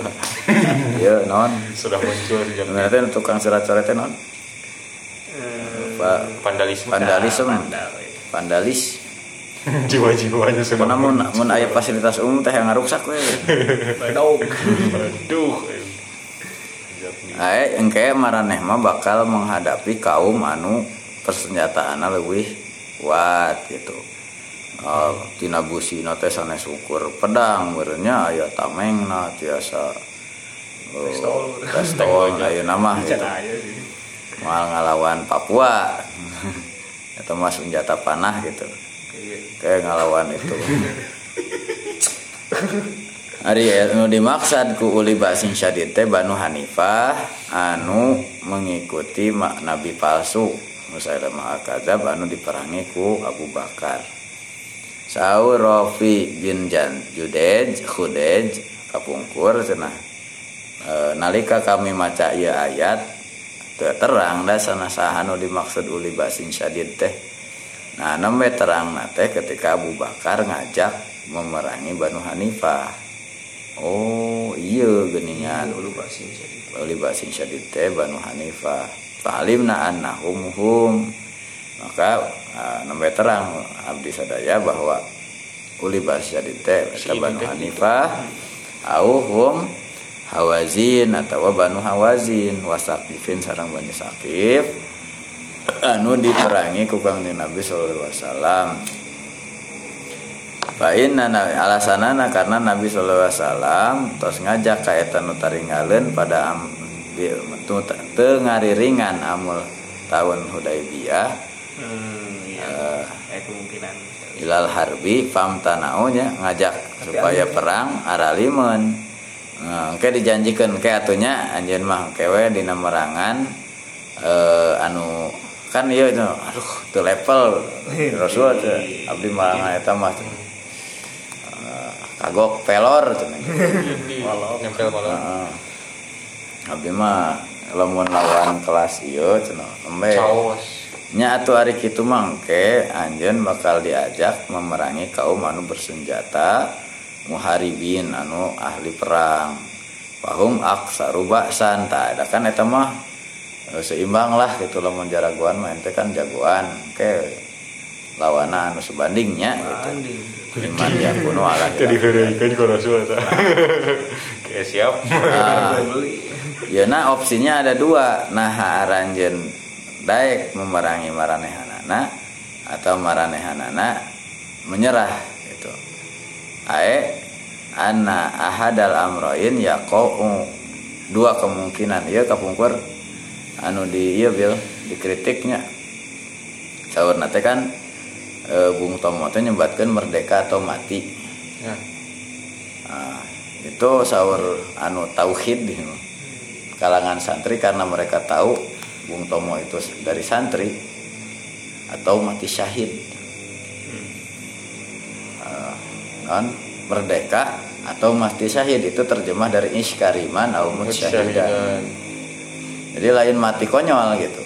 Ya, 1.00 1.24
non. 1.24 1.50
sudah 1.72 1.96
muncul 1.96 2.44
Sebenarnya 2.52 2.90
teh 2.92 3.00
tukang 3.08 3.40
teh 3.40 3.94
non. 3.96 4.12
Eh, 5.32 5.96
Pak 5.96 6.44
vandalisme. 6.44 6.92
vandalisme, 6.92 7.48
pandal, 7.48 7.90
ya. 7.96 8.10
vandalis. 8.28 9.00
Jiwa-jiwanya 9.62 10.60
sudah 10.66 10.84
Karena 10.84 10.96
mun 10.98 11.16
mun 11.22 11.48
aya 11.48 11.70
fasilitas 11.70 12.20
umum 12.20 12.42
teh 12.44 12.52
yang 12.52 12.68
ngarusak 12.68 13.00
we. 13.08 13.16
Badog. 13.96 14.44
Aduh. 14.44 15.56
Ae 17.40 17.80
engke 17.80 18.12
maraneh 18.12 18.60
mah 18.60 18.76
bakal 18.76 19.24
menghadapi 19.24 19.96
kaum 20.02 20.44
anu 20.44 20.84
persenjataanna 21.24 22.12
leuwih 22.12 22.44
kuat 23.00 23.56
gitu. 23.72 24.11
Uh, 24.82 25.14
tina 25.38 25.62
busina 25.62 26.18
teh 26.18 26.26
sanes 26.26 26.66
ukur 26.66 27.06
pedang 27.22 27.70
beurnya 27.78 28.34
aya 28.34 28.50
tamengna 28.50 29.30
tiasa 29.38 29.94
uh, 30.90 31.06
Pistol. 31.06 31.62
pistol 31.62 32.34
ayeuna 32.42 32.74
mah 32.74 32.98
gitu. 33.06 33.22
Mal 34.42 34.62
ngalawan 34.74 35.22
Papua. 35.30 36.02
Eta 37.22 37.30
mah 37.38 37.52
senjata 37.54 37.94
panah 37.94 38.42
gitu. 38.42 38.66
Kayak 39.62 39.86
ngalawan 39.86 40.34
itu 40.34 40.56
Ari 43.42 43.74
anu 43.74 44.06
dimaksud 44.06 44.78
ku 44.78 45.02
uli 45.02 45.18
basin 45.18 45.50
syadid 45.50 45.90
teh 45.90 46.06
Banu 46.06 46.38
Hanifah 46.38 47.14
anu 47.50 48.22
mengikuti 48.46 49.34
mak 49.34 49.66
nabi 49.66 49.98
palsu 49.98 50.46
Musailamah 50.94 51.58
al-Kadzab 51.58 52.06
anu 52.06 52.30
diperangi 52.30 52.92
ku 52.94 53.18
Abu 53.24 53.50
Bakar. 53.50 54.21
Saur 55.12 55.60
Rafi 55.60 56.40
bin 56.40 56.72
Jan 56.72 56.96
Judej 57.12 57.84
Khudej 57.84 58.64
kapungkur 58.88 59.60
cenah. 59.60 59.92
E, 60.88 61.12
nalika 61.20 61.60
kami 61.60 61.92
maca 61.92 62.32
ieu 62.32 62.48
ayat 62.48 63.04
teu 63.76 63.92
terang 63.92 64.48
da 64.48 64.56
sanasaha 64.56 65.20
anu 65.20 65.36
dimaksud 65.36 65.84
uli 65.92 66.16
basin 66.16 66.48
syadid 66.48 66.96
teh. 66.96 67.12
Nah, 68.00 68.16
nembe 68.16 68.56
terang 68.56 68.96
nate 68.96 69.28
ketika 69.28 69.76
Abu 69.76 69.92
Bakar 70.00 70.48
ngajak 70.48 70.96
memerangi 71.28 71.92
Banu 71.92 72.24
Hanifah. 72.24 72.88
Oh, 73.84 74.56
iya 74.56 75.12
geningan 75.12 75.76
Dulu 75.76 75.92
basin 75.92 76.24
jadi. 76.32 76.80
Uli 76.80 76.96
basin 76.96 77.28
syadid 77.28 77.68
teh 77.68 77.92
Banu 77.92 78.16
Hanifah. 78.16 78.88
Fa'alimna 79.20 79.92
annahum 79.92 80.48
hum. 80.56 81.12
Maka 81.84 82.41
nembe 82.84 83.08
terang 83.14 83.64
abdi 83.88 84.12
sadaya 84.12 84.60
bahwa 84.60 85.00
uli 85.82 85.98
basin 85.98 86.38
syadid 86.38 86.58
teh 86.62 86.86
eta 86.92 87.12
Banu 87.18 87.42
teh 87.42 87.48
Hanifah 87.48 88.08
au 88.86 89.18
hum 89.18 89.56
Hawazin 90.32 91.12
atau 91.12 91.52
Banu 91.52 91.82
Hawazin 91.82 92.62
wasaqifin 92.64 93.42
sareng 93.42 93.68
Bani 93.68 93.92
Saqif 93.92 94.64
anu 95.82 96.16
diperangi 96.16 96.88
ku 96.88 97.02
Kangjeng 97.02 97.38
Nabi 97.38 97.60
sallallahu 97.60 98.06
alaihi 98.06 98.16
wasallam. 98.16 98.68
Alasanana 100.82 102.26
karena 102.34 102.58
Nabi 102.58 102.90
sallallahu 102.90 103.22
alaihi 103.22 103.38
wasallam 103.38 103.94
tos 104.18 104.42
ngajak 104.42 104.82
ka 104.82 104.92
eta 104.98 105.22
nu 105.22 105.38
taringaleun 105.38 106.10
pada 106.10 106.58
teu 108.18 108.42
ngariringan 108.42 109.22
amul 109.22 109.62
tahun 110.10 110.42
Hudaybiyah 110.50 111.28
Iya. 112.62 113.38
Eh. 113.38 113.40
Kemungkinan. 113.42 113.94
ilal 114.32 114.64
harbi 114.64 115.28
famtanau 115.28 116.08
nya 116.08 116.32
ngajak 116.40 116.74
supaya 117.04 117.44
perang 117.44 118.00
aralimun 118.08 119.12
Nah, 119.62 119.94
ke 119.94 120.10
dijanjikan 120.10 120.74
ke 120.82 120.90
atunya 120.90 121.54
anjeun 121.54 121.86
mah 121.86 122.10
kewe 122.18 122.50
dina 122.50 122.74
merangan 122.74 123.46
eh, 124.18 124.74
anu 124.82 125.30
kan 125.70 125.86
ieu 125.86 126.10
itu 126.10 126.18
aduh 126.18 126.68
teu 126.90 127.06
level 127.06 127.62
Rasul 128.18 128.58
teh 128.58 129.06
abdi 129.06 129.30
merangan 129.30 129.78
eta 129.78 129.94
mah. 129.94 130.10
Eh, 130.18 131.92
kagok 132.18 132.66
pelor 132.66 133.14
cenah 133.14 133.38
Nempel 134.66 134.88
malah. 134.90 135.14
Heeh. 135.14 135.48
abdi 136.66 136.90
mah 136.90 137.38
lamun 137.78 138.10
lawan 138.10 138.58
kelas 138.66 139.06
ieu 139.06 139.38
cenah 139.46 139.70
embe. 139.86 140.10
Nya 141.12 141.36
atuh 141.36 141.60
ari 141.60 141.76
kitu 141.76 142.00
mangke 142.00 142.88
anjeun 142.88 143.44
bakal 143.44 143.84
diajak 143.84 144.48
memerangi 144.48 145.12
kaum 145.12 145.44
anu 145.44 145.60
bersenjata 145.68 146.72
muharibin 147.28 148.16
anu 148.16 148.56
ahli 148.56 148.96
perang 148.96 149.60
pahum 150.24 150.64
aksaru 150.64 151.28
ba'san 151.28 151.92
tak 151.92 152.16
ada 152.16 152.24
kan 152.24 152.48
eta 152.48 152.64
mah 152.64 152.96
eh, 153.76 153.84
seimbang 153.84 154.40
lah 154.40 154.56
gitu 154.56 154.80
lamun 154.80 155.12
jaragoan 155.12 155.60
mah 155.60 155.76
ente 155.76 155.92
kan 155.92 156.16
jagoan 156.16 156.64
ke 156.96 157.28
lawana 158.16 158.72
anu 158.72 158.80
sebandingnya 158.80 159.60
gitu 159.60 159.90
iman 160.64 160.92
yang 160.96 161.16
kuno 161.24 161.44
ala 161.48 161.64
Jadi 161.76 161.96
ku 162.52 162.64
Rasul 162.68 163.08
eta. 163.08 163.16
Kayak 164.44 164.66
siap. 164.68 164.94
Ah, 165.08 165.80
Beli. 165.80 166.20
Ya 166.68 166.84
nah 166.84 167.16
opsinya 167.16 167.64
ada 167.64 167.72
dua 167.72 168.28
Nah 168.36 168.52
aranjen 168.84 169.61
Daek 170.02 170.54
memerangi 170.58 171.10
maranehanana 171.14 172.10
Atau 172.66 172.98
maranehanana 172.98 174.02
Menyerah 174.66 175.12
gitu. 175.50 175.72
Ae 176.70 177.18
Anna 177.74 178.30
ahadal 178.34 178.94
amroin 178.94 179.58
Yako'u 179.58 180.46
Dua 181.10 181.38
kemungkinan 181.38 182.06
Iya 182.10 182.26
kapungkur 182.26 182.78
Anu 183.62 183.86
di 183.86 184.18
iya 184.18 184.32
bil 184.34 184.58
Dikritiknya. 184.90 185.62
Saur 186.92 187.16
nate 187.16 187.40
kan 187.40 187.72
e, 188.44 188.56
Bung 188.76 189.00
Tomo 189.00 189.32
teh 189.32 189.40
nyebatkan 189.40 189.88
merdeka 189.88 190.44
atau 190.44 190.60
mati. 190.60 191.00
Ya. 191.64 191.74
Nah, 192.92 193.24
itu 193.64 193.90
sahur 194.04 194.60
anu 194.76 195.08
tauhid 195.16 195.64
di 195.64 195.78
kalangan 196.76 197.22
santri 197.22 197.56
karena 197.56 197.88
mereka 197.88 198.20
tahu 198.20 198.58
Bung 199.10 199.26
Tomo 199.26 199.58
itu 199.58 199.78
dari 200.06 200.22
santri 200.22 200.70
atau 201.90 202.22
mati 202.22 202.46
syahid. 202.46 202.90
Eh, 205.42 205.74
non 206.26 206.46
merdeka 206.86 207.58
atau 207.82 208.14
mati 208.14 208.46
syahid 208.46 208.80
itu 208.84 209.02
terjemah 209.02 209.50
dari 209.50 209.74
iskariman 209.80 210.54
au 210.54 210.70
mutsyahidan 210.70 211.34
Syahidan. 211.34 211.82
jadi 212.94 213.08
lain 213.10 213.36
mati 213.38 213.66
konyol 213.66 214.18
gitu. 214.22 214.42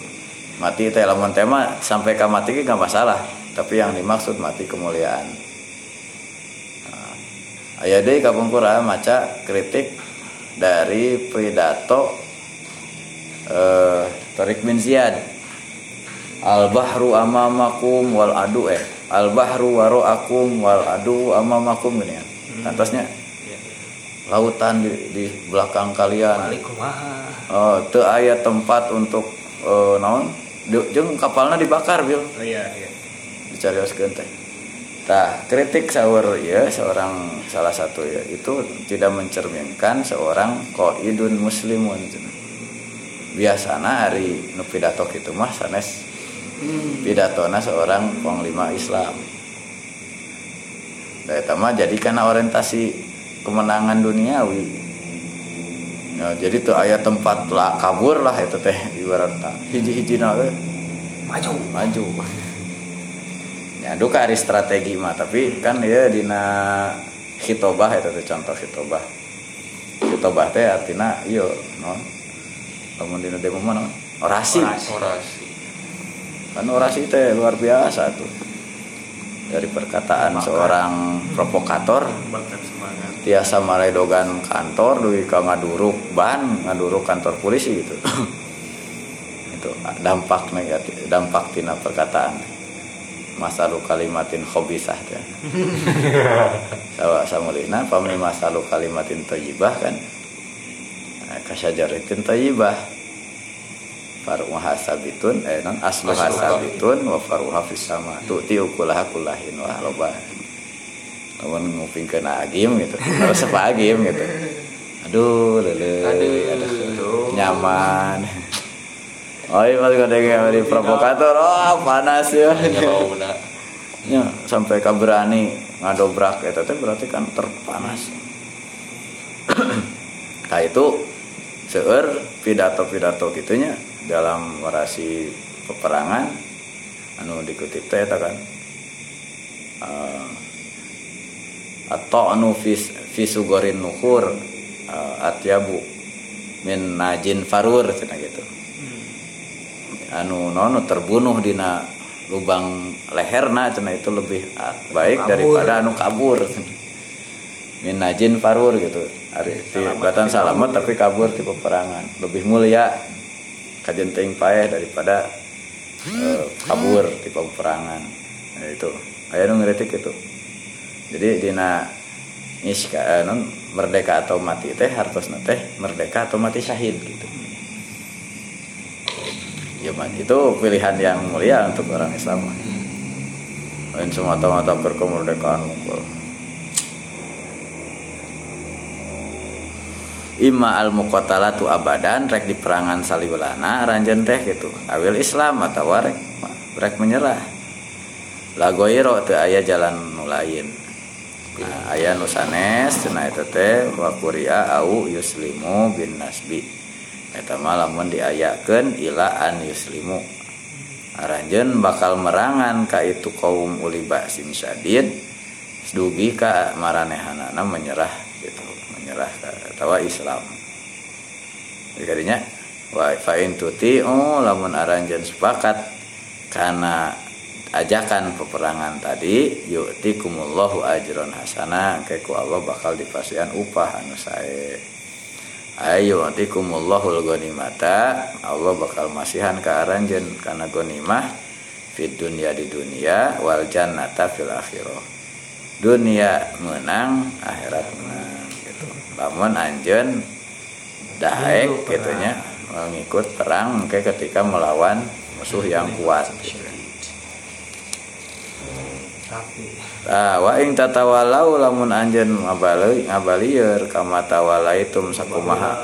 Mati 0.56 0.88
teh 0.88 1.04
lamun 1.04 1.36
tema 1.36 1.76
sampai 1.84 2.16
ke 2.16 2.24
mati 2.24 2.56
nggak 2.56 2.80
masalah 2.80 3.20
tapi 3.52 3.76
yang 3.80 3.92
dimaksud 3.92 4.40
mati 4.40 4.64
kemuliaan. 4.64 5.28
Nah, 6.88 7.12
aya 7.84 8.00
deui 8.00 8.24
kapungkura 8.24 8.80
maca 8.80 9.44
kritik 9.44 9.92
dari 10.56 11.28
pidato 11.28 12.16
eh 13.52 14.25
Tariq 14.36 14.60
bin 14.62 14.76
Ziyad 14.76 15.16
al 16.44 16.68
bahru 16.70 17.16
amamakum 17.16 18.12
wal 18.12 18.36
adu 18.36 18.68
eh 18.68 18.78
al 19.08 19.32
bahru 19.32 19.80
waraakum 19.80 20.60
wal 20.60 20.84
adu 20.84 21.32
amamakum 21.32 21.96
gini 21.98 22.20
ya 22.20 22.24
atasnya 22.68 23.08
lautan 24.26 24.82
di, 24.82 24.90
di 25.14 25.24
belakang 25.48 25.94
kalian 25.94 26.50
Oh, 27.46 27.78
teu 27.94 28.02
aya 28.02 28.34
tempat 28.42 28.90
untuk 28.90 29.22
eh, 29.62 29.96
naon? 30.02 30.26
Di- 30.66 30.90
Jeung 30.90 31.14
kapalnya 31.14 31.54
dibakar, 31.54 32.02
Bil. 32.02 32.18
oh 32.18 32.42
iya 32.42 32.66
iya 32.74 32.90
Dicarioskeun 33.54 34.10
teh. 34.10 34.26
Tah, 35.06 35.46
kritik 35.46 35.86
sahur 35.86 36.34
ya 36.42 36.66
seorang 36.66 37.38
salah 37.46 37.70
satu 37.70 38.02
ya 38.02 38.18
itu 38.26 38.66
tidak 38.90 39.14
mencerminkan 39.14 40.02
seorang 40.02 40.58
qaidun 40.74 41.38
muslimun. 41.38 42.02
Biasana 43.36 44.08
hari 44.08 44.56
nu 44.56 44.64
pidato 44.64 45.04
kitu 45.04 45.36
mah 45.36 45.52
sanes 45.52 46.08
pidatona 47.04 47.60
seorang 47.60 48.24
panglima 48.24 48.72
Islam. 48.72 49.12
Da 51.28 51.36
eta 51.36 51.52
mah 51.52 51.76
jadi 51.76 51.92
karena 52.00 52.24
orientasi 52.24 52.96
kemenangan 53.44 54.00
duniawi. 54.00 54.64
Ya, 56.16 56.32
jadi 56.32 56.64
tuh 56.64 56.72
ayat 56.72 57.04
tempat 57.04 57.52
lah 57.52 57.76
kabur 57.76 58.24
lah 58.24 58.32
itu 58.40 58.56
teh 58.56 58.72
ibaratnya 58.96 59.52
hiji-hiji 59.68 60.16
nawe 60.16 60.48
maju 61.28 61.52
maju. 61.76 62.04
Ya 63.84 64.00
duka 64.00 64.24
hari 64.24 64.32
strategi 64.32 64.96
mah 64.96 65.12
tapi 65.12 65.60
kan 65.60 65.84
ya 65.84 66.08
dina 66.08 66.40
hitobah 67.44 68.00
itu 68.00 68.08
tuh 68.16 68.24
contoh 68.24 68.56
hitobah. 68.56 69.04
Hitobah 70.08 70.48
teh 70.56 70.64
artinya 70.64 71.20
iyo 71.28 71.52
non. 71.84 72.15
Lamun 73.00 73.20
dina 73.20 73.36
demo 73.36 73.60
mana? 73.60 73.84
Orasi. 74.24 74.64
Orasi. 74.64 75.46
Kan 76.56 76.66
orasi 76.68 77.04
teh 77.08 77.36
luar 77.36 77.56
biasa 77.56 78.02
tuh. 78.16 78.30
Dari 79.46 79.68
perkataan 79.70 80.42
seorang 80.42 81.22
provokator 81.36 82.10
semangat 82.10 83.16
tiasa 83.26 83.58
maredogan 83.58 84.38
kantor 84.46 85.02
duwi 85.02 85.26
ka 85.26 85.42
ngaduruk 85.42 86.14
ban 86.14 86.62
ngaduruk 86.62 87.02
kantor 87.02 87.34
polisi 87.42 87.82
gitu 87.82 87.98
itu 89.58 89.70
dampak 89.98 90.54
negatif 90.54 90.94
dampak 91.10 91.50
tina 91.50 91.74
perkataan 91.74 92.38
masalu 93.34 93.82
kalimatin 93.82 94.46
khobisah 94.46 94.94
teh 95.10 95.18
sawa 96.96 97.26
samulina 97.26 97.82
pamni 97.90 98.14
masalu 98.14 98.62
kalimatin 98.70 99.26
thayyibah 99.26 99.74
kan 99.82 99.98
Kasyajaratin 101.26 102.22
thayyibah 102.22 102.74
faruha 104.26 104.74
sabitun 104.74 105.42
eh 105.46 105.62
non 105.62 105.78
asluha 105.82 106.26
Asluha. 106.30 106.58
sabitun 106.58 106.98
wa 107.06 107.18
faruha 107.18 107.62
fis 107.66 107.86
sama. 107.86 108.18
Tu'ti 108.26 108.58
ukulaha 108.58 109.06
kullahin 109.10 109.54
wa 109.58 109.70
loba. 109.82 110.10
Lamun 111.42 111.82
ngupingkeun 111.82 112.26
agim 112.26 112.78
gitu. 112.82 112.96
Harus 112.98 113.42
apa 113.46 113.70
agim 113.70 114.02
gitu. 114.02 114.24
Aduh 115.06 115.62
lele 115.62 115.92
aduh, 116.02 117.30
nyaman. 117.34 118.26
Oh 119.46 119.62
iya 119.62 119.78
masih 119.78 120.02
ada 120.02 120.16
yang 120.18 120.50
dari 120.50 120.62
provokator. 120.66 121.34
Oh 121.38 121.78
panas 121.86 122.34
ya. 122.34 122.50
Bener. 122.50 123.36
ya 124.06 124.22
sampai 124.46 124.78
ka 124.78 124.94
berani 124.94 125.50
ngadobrak 125.82 126.38
itu 126.42 126.62
teh 126.62 126.74
berarti 126.78 127.06
kan 127.06 127.26
terpanas. 127.34 128.10
Nah 130.46 130.62
itu 130.62 130.84
seueur 131.66 132.22
pidato-pidato 132.46 133.34
gitunya 133.34 133.74
dalam 134.06 134.62
orasi 134.62 135.30
peperangan 135.66 136.30
anu 137.22 137.42
dikutip 137.42 137.90
teh 137.90 138.06
eta 138.06 138.16
kan? 138.20 138.36
Eh, 139.76 140.26
atau 141.86 142.34
anu 142.34 142.50
fis 142.54 142.90
fisugorin 142.90 143.78
nukur 143.78 144.34
uh, 144.90 145.14
atyabu 145.22 145.78
min 146.66 146.98
najin 146.98 147.46
farur 147.46 147.86
cenah 147.94 148.18
gitu. 148.18 148.42
Anu 150.10 150.50
nono 150.50 150.82
terbunuh 150.82 151.38
dina 151.38 151.86
lubang 152.26 152.90
leherna 153.14 153.70
cenah 153.70 153.94
itu 153.94 154.10
lebih 154.10 154.42
ah, 154.58 154.74
baik 154.90 155.30
daripada 155.30 155.78
anu 155.78 155.94
kabur 155.94 156.42
min 156.42 156.85
najin 157.84 158.40
farur 158.40 158.76
gitu. 158.80 159.04
Ari 159.36 159.60
ti 159.68 159.84
batan 160.00 160.32
salamet 160.32 160.72
tapi 160.72 160.96
kabur 160.96 161.28
di 161.28 161.44
peperangan 161.44 162.24
lebih 162.24 162.48
mulia 162.48 162.88
kajen 163.84 164.10
teuing 164.16 164.34
paeh 164.34 164.72
daripada 164.72 165.28
eh, 166.08 166.44
kabur 166.64 167.04
di 167.20 167.28
peperangan 167.28 168.02
nah, 168.56 168.68
itu. 168.72 168.90
Aya 169.34 169.50
nu 169.50 169.60
ngeritik 169.60 169.92
itu. 169.92 170.12
Jadi 171.12 171.28
dina 171.44 171.84
iska 172.64 172.98
eh, 172.98 173.22
non 173.28 173.44
merdeka 173.76 174.24
atau 174.24 174.40
mati 174.40 174.72
teh 174.72 174.88
hartosna 174.88 175.36
teh 175.44 175.76
merdeka 175.76 176.24
atau 176.24 176.40
mati 176.40 176.64
syahid 176.64 176.96
gitu. 176.96 177.26
Ya 179.84 179.92
man, 179.94 180.10
itu 180.18 180.38
pilihan 180.58 180.98
yang 180.98 181.20
mulia 181.30 181.68
untuk 181.70 181.86
orang 181.94 182.10
Islam 182.10 182.42
lain 183.96 184.12
semata-mata 184.12 184.76
berkemerdekaan 184.76 185.62
Ima 190.36 190.76
al 190.76 190.92
muqatalatu 190.92 191.64
abadan 191.64 192.28
rek 192.28 192.44
di 192.44 192.52
perangan 192.52 193.00
saliwelana 193.00 193.88
ranjen 193.88 194.20
teh 194.20 194.44
gitu 194.44 194.68
awil 194.84 195.16
Islam 195.16 195.64
atau 195.64 195.96
rek 195.96 196.16
rek 196.76 197.00
menyerah 197.00 197.40
lagoiro 198.60 199.16
teu 199.24 199.40
aya 199.40 199.64
jalan 199.64 199.96
nu 200.12 200.28
lain 200.28 200.86
Nah, 201.56 201.96
aya 201.96 202.12
nu 202.12 202.28
sanes 202.28 203.08
teh 203.48 203.88
wa 203.96 204.12
au 204.76 205.08
yuslimu 205.08 205.96
bin 205.96 206.20
nasbi. 206.20 206.60
Eta 207.32 207.56
mah 207.56 207.80
lamun 207.80 208.12
diayakeun 208.12 209.00
ila 209.00 209.40
an 209.40 209.64
yuslimu. 209.64 210.20
Aranjeun 211.16 211.80
bakal 211.80 212.20
merangan 212.20 212.84
ka 212.84 213.00
itu 213.00 213.32
kaum 213.40 213.80
uli 213.80 214.04
ba'sin 214.04 214.52
syadid 214.52 215.08
dugi 215.96 216.36
ka 216.36 216.76
maranehanana 216.76 217.62
menyerah 217.64 218.12
gitu, 218.44 218.60
menyerah 218.92 219.32
ka 219.40 219.48
tawa 219.76 220.00
Islam. 220.00 220.40
Jadi 221.96 222.04
kadinya 222.04 222.36
wa 222.92 223.12
fa 223.16 223.36
in 223.40 223.56
tuti'u 223.56 224.40
lamun 224.44 224.72
aranjeun 224.72 225.24
sepakat 225.24 225.76
kana 226.52 227.12
ajakan 227.72 228.32
peperangan 228.36 229.00
tadi 229.00 229.68
yu'tikumullahu 229.68 230.80
ajron 230.84 231.32
hasana 231.32 232.00
engke 232.00 232.24
ku 232.24 232.32
Allah 232.32 232.60
bakal 232.64 232.96
dipasihan 232.96 233.52
upah 233.52 234.00
anu 234.00 234.16
sae. 234.16 234.76
Ayo 235.76 236.24
yu'tikumullahul 236.24 237.20
ghanimata 237.20 238.32
Allah 238.40 238.72
bakal 238.80 239.12
masihan 239.12 239.60
ka 239.60 239.84
aranjeun 239.84 240.40
kana 240.40 240.72
ghanimah 240.72 241.28
fid 241.92 242.16
dunya 242.16 242.56
di 242.56 242.64
dunia 242.64 243.40
wal 243.44 243.68
jannata 243.68 244.24
fil 244.32 244.48
akhirah. 244.48 245.04
Dunia 245.76 246.56
menang 246.64 247.28
akhirat 247.44 247.84
menang 248.00 248.45
lamun 249.16 249.52
anjeun 249.56 250.20
daek 251.16 251.88
gitunya 251.88 252.36
mengikut 252.68 253.24
perang 253.40 253.84
engke 253.84 254.04
ketika 254.04 254.44
melawan 254.44 255.00
musuh 255.40 255.64
yang 255.64 255.88
kuat 255.96 256.28
gitu. 256.44 256.60
tapi 259.26 259.76
Ah, 260.06 260.38
ing 260.62 260.70
tatawalau 260.78 261.58
lamun 261.58 261.90
anjeun 261.90 262.46
ngabali 262.46 263.10
ngabalieur 263.10 263.90
kama 263.90 264.22
tawalaitum 264.22 265.10
sakumaha. 265.10 265.74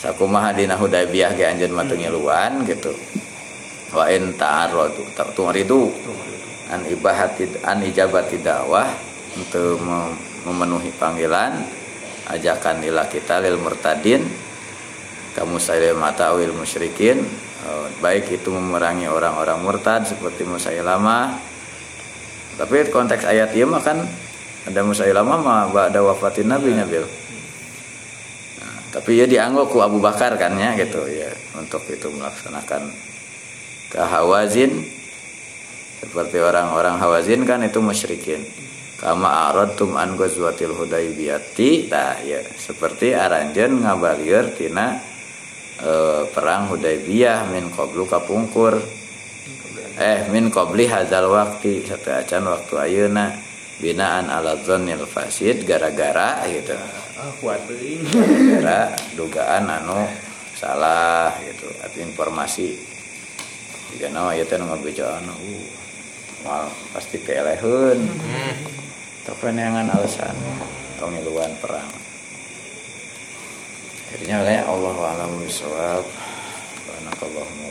Sakumaha 0.00 0.56
dina 0.56 0.80
Hudaybiyah 0.80 1.36
ge 1.36 1.44
anjeun 1.44 1.76
mah 1.76 1.84
teu 1.84 2.00
ngiluan 2.00 2.64
gitu. 2.64 2.96
Wa 3.92 4.08
in 4.08 4.32
ta'arradu 4.40 5.04
tungridu 5.36 5.92
an 6.72 6.88
ibahati 6.88 7.60
an 7.68 7.84
ijabati 7.84 8.40
dakwah 8.40 8.88
untuk 9.36 9.76
memenuhi 10.48 10.88
panggilan 10.96 11.68
ajakan 12.30 12.80
ila 12.86 13.04
kita 13.10 13.42
lil 13.44 13.60
murtadin 13.60 14.24
kamu 15.34 15.58
saya 15.58 15.90
mata 15.98 16.30
awil 16.30 16.54
musyrikin. 16.54 17.26
Eh, 17.64 17.86
baik 17.98 18.28
itu 18.28 18.52
memerangi 18.52 19.08
orang-orang 19.08 19.56
murtad 19.64 20.04
seperti 20.04 20.44
Musailamah 20.44 21.32
tapi 22.54 22.86
konteks 22.86 23.24
ayat 23.26 23.50
ini 23.56 23.66
mah 23.66 23.82
kan 23.82 23.98
ada 24.68 24.80
Musailamah 24.84 25.38
mah 25.40 25.72
ada 25.72 26.04
wafatin 26.04 26.52
Nabi 26.52 26.76
nya 26.76 26.84
Bil. 26.84 27.08
Nah, 28.60 28.76
tapi 28.94 29.16
ya 29.16 29.26
dianggap 29.26 29.72
ku 29.72 29.80
Abu 29.80 29.96
Bakar 29.96 30.36
kan 30.36 30.54
ya 30.60 30.76
gitu 30.76 31.08
ya 31.08 31.32
untuk 31.56 31.82
itu 31.88 32.12
melaksanakan 32.12 32.92
kehawazin. 33.90 34.84
Seperti 36.04 36.36
orang-orang 36.36 37.00
hawazin 37.00 37.48
kan 37.48 37.64
itu 37.64 37.80
musyrikin 37.80 38.44
kama 39.04 39.52
aradtum 39.52 40.00
an 40.00 40.16
ghazwatil 40.16 40.72
hudaybiyati. 40.72 41.92
Nah 41.92 42.16
ya 42.24 42.40
seperti 42.56 43.12
aranjeun 43.12 43.84
ngabalieur 43.84 44.56
tina 44.56 44.96
eh, 45.84 46.24
perang 46.32 46.72
Hudaybiyah 46.72 47.52
min 47.52 47.68
qablu 47.68 48.08
kapungkur. 48.08 48.80
Eh 50.00 50.24
min 50.32 50.48
qabli 50.48 50.88
hadzal 50.88 51.28
waktu 51.28 51.84
satu 51.84 52.16
acan 52.16 52.48
waktu 52.48 52.74
ayeuna 52.80 53.36
binaan 53.76 54.32
ala 54.32 54.56
dzannil 54.56 55.04
fasid 55.04 55.68
gara-gara 55.68 56.40
gitu. 56.48 56.72
Gara 58.56 58.88
dugaan 59.12 59.68
anu 59.68 60.08
salah 60.56 61.36
gitu. 61.44 61.68
Atau 61.84 62.00
informasi 62.00 62.72
jika 63.94 64.08
nama 64.08 64.32
ieu 64.32 64.48
teh 64.48 64.56
nu 64.56 64.66
ngabejaan 64.66 65.28
uh 65.28 65.84
mal 66.44 66.68
pasti 66.92 67.16
keeleheun 67.24 68.04
tapi 69.24 69.56
neangan 69.56 69.88
alasan. 69.88 70.36
Atau 70.94 71.08
ngiluan 71.08 71.52
perang. 71.58 71.88
Jadinya 74.14 74.44
oleh 74.46 74.62
Allah 74.62 74.96
alam 75.16 75.32
bisawab. 75.42 76.04
Subhanakallahumma 76.84 77.63